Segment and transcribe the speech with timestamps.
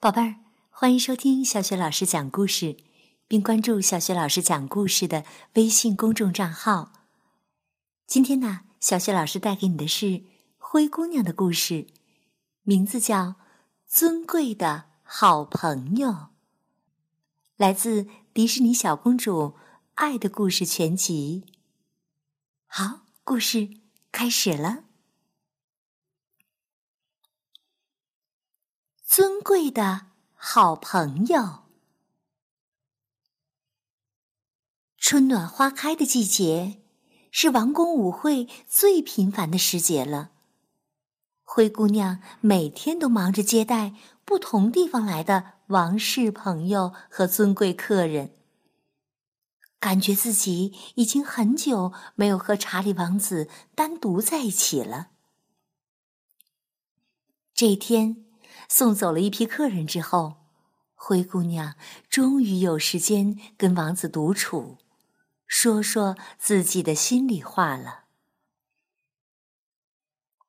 [0.00, 0.36] 宝贝儿，
[0.70, 2.76] 欢迎收听小雪老师讲故事，
[3.26, 5.24] 并关注小雪老师讲故事的
[5.54, 6.92] 微信公众账号。
[8.06, 10.22] 今天呢，小雪老师带给你的是
[10.56, 11.88] 灰姑娘的故事，
[12.62, 13.16] 名字叫
[13.88, 16.10] 《尊贵的好朋友》，
[17.56, 19.40] 来自迪士尼小公主
[19.94, 21.42] 《爱的故事全集》。
[22.68, 23.68] 好，故事
[24.12, 24.84] 开始了。
[29.18, 30.06] 尊贵的
[30.36, 31.64] 好朋友，
[34.96, 36.80] 春暖花开的季节
[37.32, 40.30] 是王宫舞会最频繁的时节了。
[41.42, 48.36] 灰姑娘每天都忙着接待不同地方来的王室朋友和尊贵客人，
[49.80, 55.08] 感觉自己已经很久没有和查理王子单独在一起了。
[57.52, 58.27] 这天。
[58.68, 60.36] 送走了一批客人之后，
[60.94, 61.74] 灰姑娘
[62.10, 64.76] 终于有时间跟王子独处，
[65.46, 68.04] 说说自己的心里话了。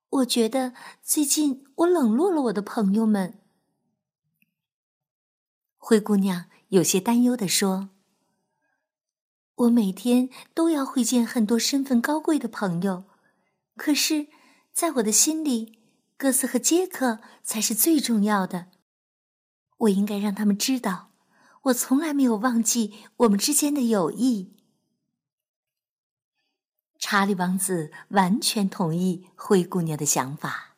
[0.10, 3.40] 我觉得最近我冷落了我的朋友们。
[5.78, 7.92] 灰姑娘有些担忧地说
[9.56, 13.06] ：“我每天都要会见很多身份高贵的朋友，
[13.78, 14.28] 可是，
[14.74, 15.79] 在我的心里。”
[16.20, 18.68] 哥斯和杰克才是最重要的。
[19.78, 21.14] 我应该让他们知道，
[21.62, 24.54] 我从来没有忘记我们之间的友谊。
[26.98, 30.76] 查理王子完全同意灰姑娘的想法。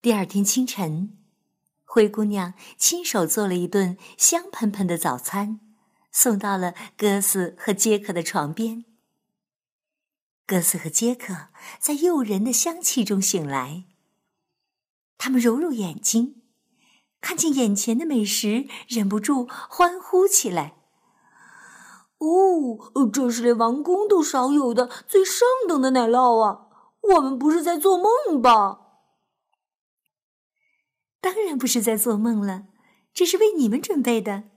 [0.00, 1.18] 第二天清晨，
[1.84, 5.58] 灰姑娘亲手做了一顿香喷喷的早餐，
[6.12, 8.84] 送到了哥斯和杰克的床边。
[10.46, 13.84] 哥斯和杰克在诱人的香气中醒来。
[15.16, 16.42] 他们揉揉眼睛，
[17.20, 20.76] 看见眼前的美食，忍不住欢呼起来
[22.18, 26.68] ：“哦，这是连王宫都少有的最上等的奶酪啊！
[27.00, 28.80] 我们不是在做梦吧
[31.22, 32.66] ？”“当然不是在做梦了，
[33.14, 34.50] 这是为你们准备的。”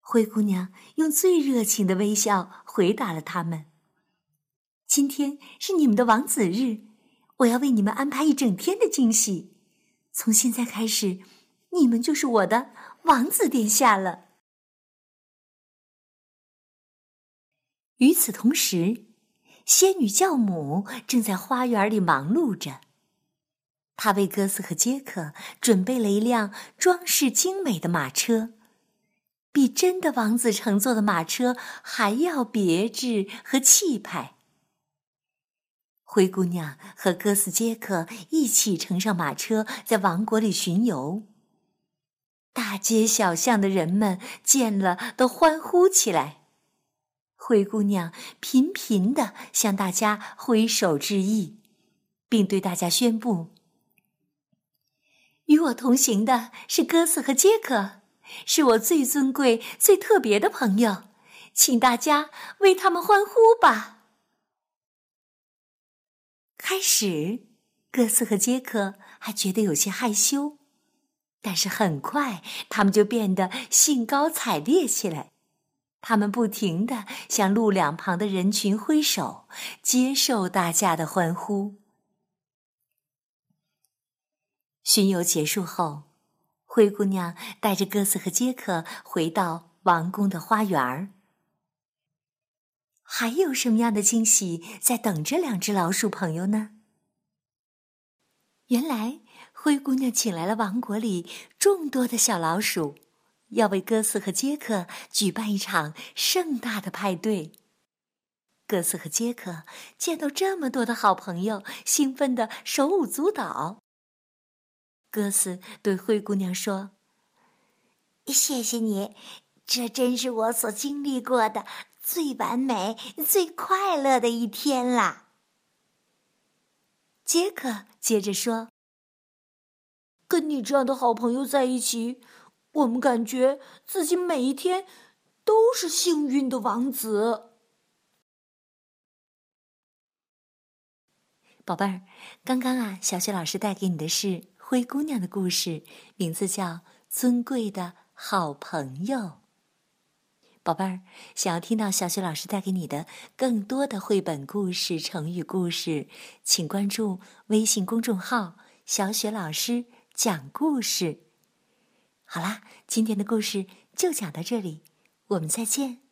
[0.00, 3.66] 灰姑娘用最热情的微笑回答了他们。
[4.96, 6.78] 今天是你们的王子日，
[7.36, 9.52] 我要为你们安排一整天的惊喜。
[10.10, 11.18] 从现在开始，
[11.72, 12.70] 你们就是我的
[13.02, 14.28] 王子殿下了。
[17.98, 19.04] 与此同时，
[19.66, 22.80] 仙女教母正在花园里忙碌着。
[23.96, 28.54] 她为哥斯和杰克准备了一辆装饰精美的马车，
[29.52, 34.35] 比真的王子乘坐的马车还要别致和气派。
[36.16, 41.24] 灰姑娘和哥斯杰克一起乘上马车，在王国里巡游。
[42.54, 46.38] 大街小巷的人们见了都欢呼起来。
[47.34, 51.60] 灰姑娘频频地向大家挥手致意，
[52.30, 53.48] 并对大家宣布
[55.44, 58.00] ：“与我同行的是哥斯和杰克，
[58.46, 61.02] 是我最尊贵、最特别的朋友，
[61.52, 63.92] 请大家为他们欢呼吧。”
[66.68, 67.46] 开始，
[67.92, 70.58] 哥斯和杰克还觉得有些害羞，
[71.40, 75.30] 但是很快他们就变得兴高采烈起来。
[76.00, 79.46] 他们不停地向路两旁的人群挥手，
[79.80, 81.76] 接受大家的欢呼。
[84.82, 86.02] 巡游结束后，
[86.64, 91.10] 灰姑娘带着哥斯和杰克回到王宫的花园儿。
[93.18, 96.72] 还有什么样的惊喜在等着两只老鼠朋友呢？
[98.66, 99.20] 原来
[99.54, 101.26] 灰姑娘请来了王国里
[101.58, 102.94] 众多的小老鼠，
[103.52, 107.52] 要为哥斯和杰克举办一场盛大的派对。
[108.66, 109.62] 哥斯和杰克
[109.96, 113.78] 见到这么多的好朋友，兴奋的手舞足蹈。
[115.10, 116.90] 哥斯对灰姑娘说
[118.28, 119.16] ：“谢谢你，
[119.64, 121.64] 这真是我所经历过的。”
[122.06, 125.32] 最完美、最快乐的一天啦！
[127.24, 128.68] 杰克接着说
[130.28, 132.20] ：“跟你这样的好朋友在一起，
[132.70, 134.86] 我们感觉自己每一天
[135.44, 137.50] 都是幸运的王子。”
[141.66, 142.02] 宝贝儿，
[142.44, 145.82] 刚刚啊，小雪老师带给你的是灰姑娘的故事，
[146.14, 146.64] 名字叫
[147.08, 149.18] 《尊贵的好朋友》。
[150.66, 151.00] 宝贝儿，
[151.36, 156.08] 想要听到小雪老师带给你的更多的绘本故事、成语故事，
[156.42, 161.20] 请关注微信公众号小雪老师讲故事。
[162.24, 164.82] 好啦，今天的故事就讲到这里，
[165.28, 166.05] 我们再见。